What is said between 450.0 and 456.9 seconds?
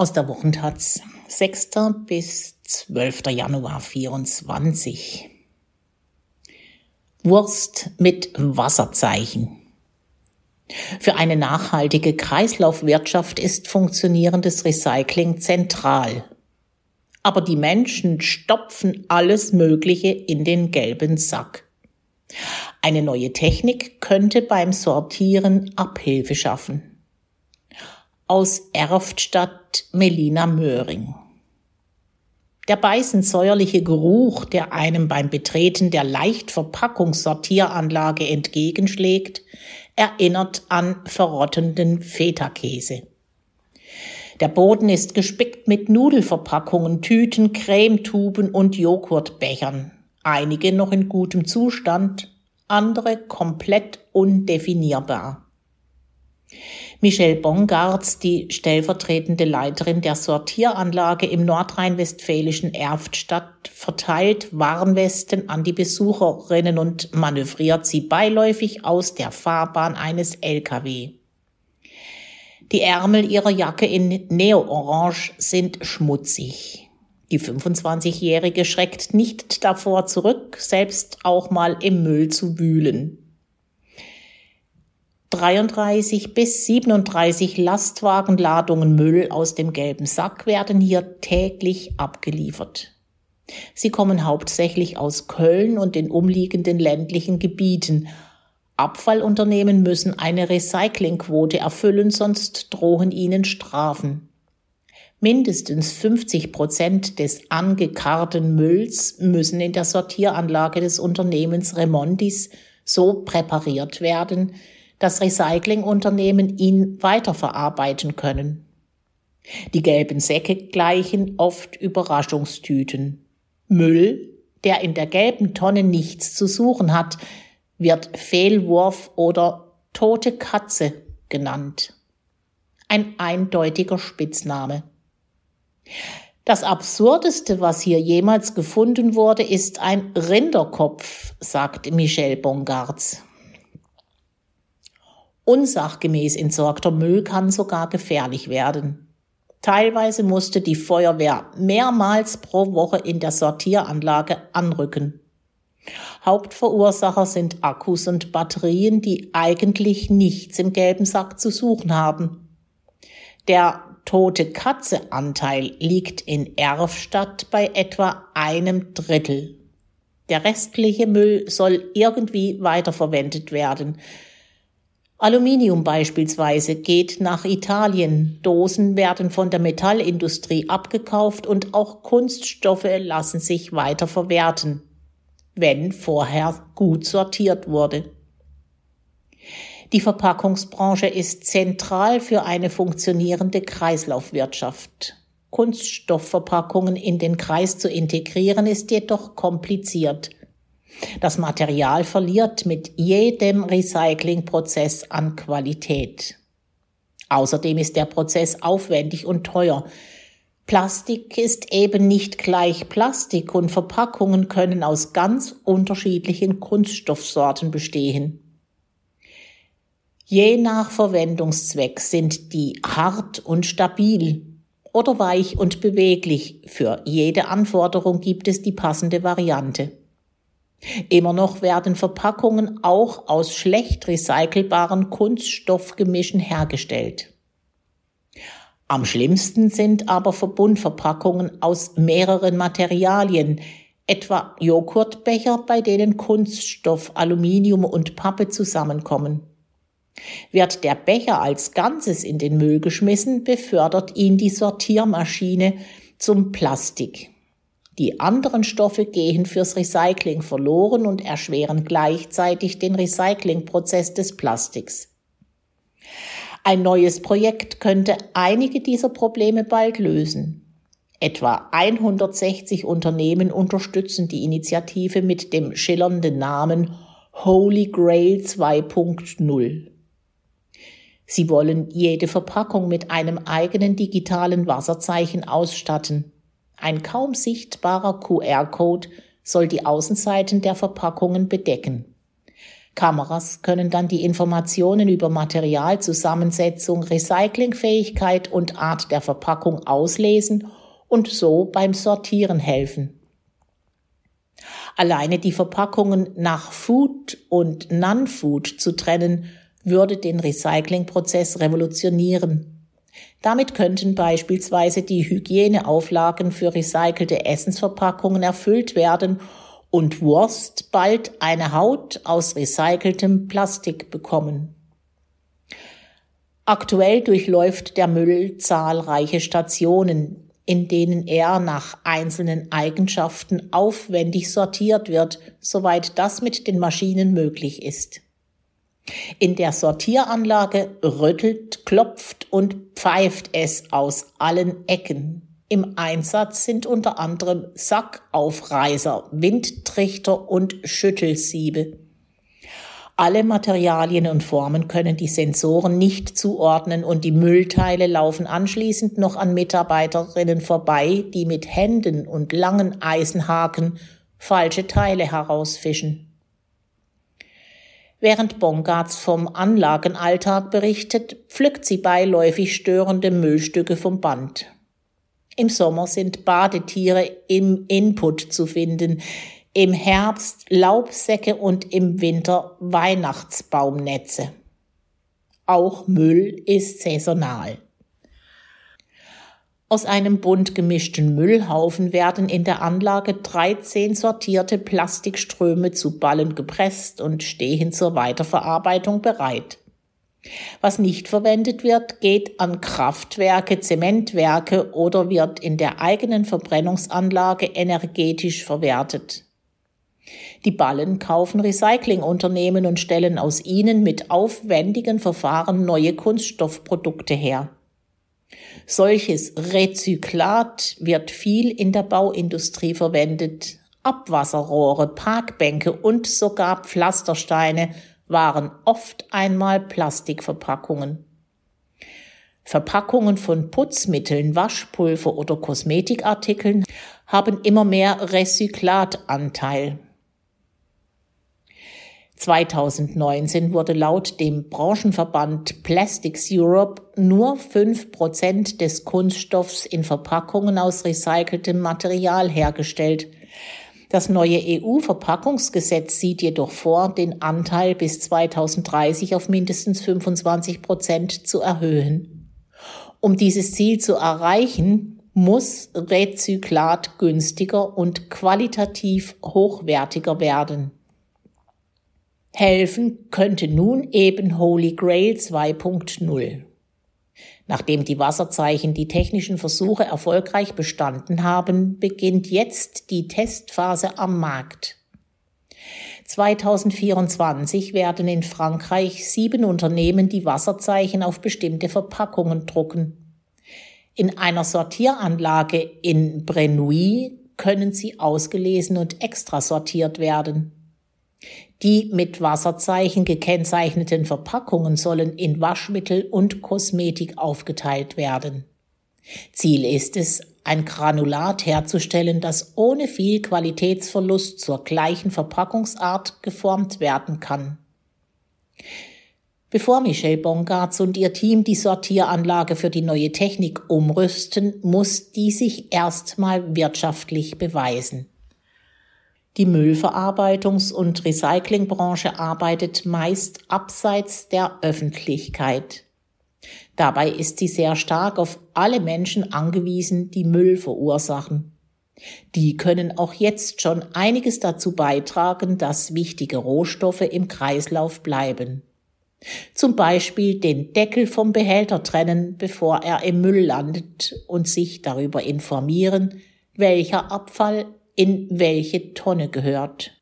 Verpackungen aus recyceltem Material hergestellt. Das neue EU-Verpackungsgesetz sieht jedoch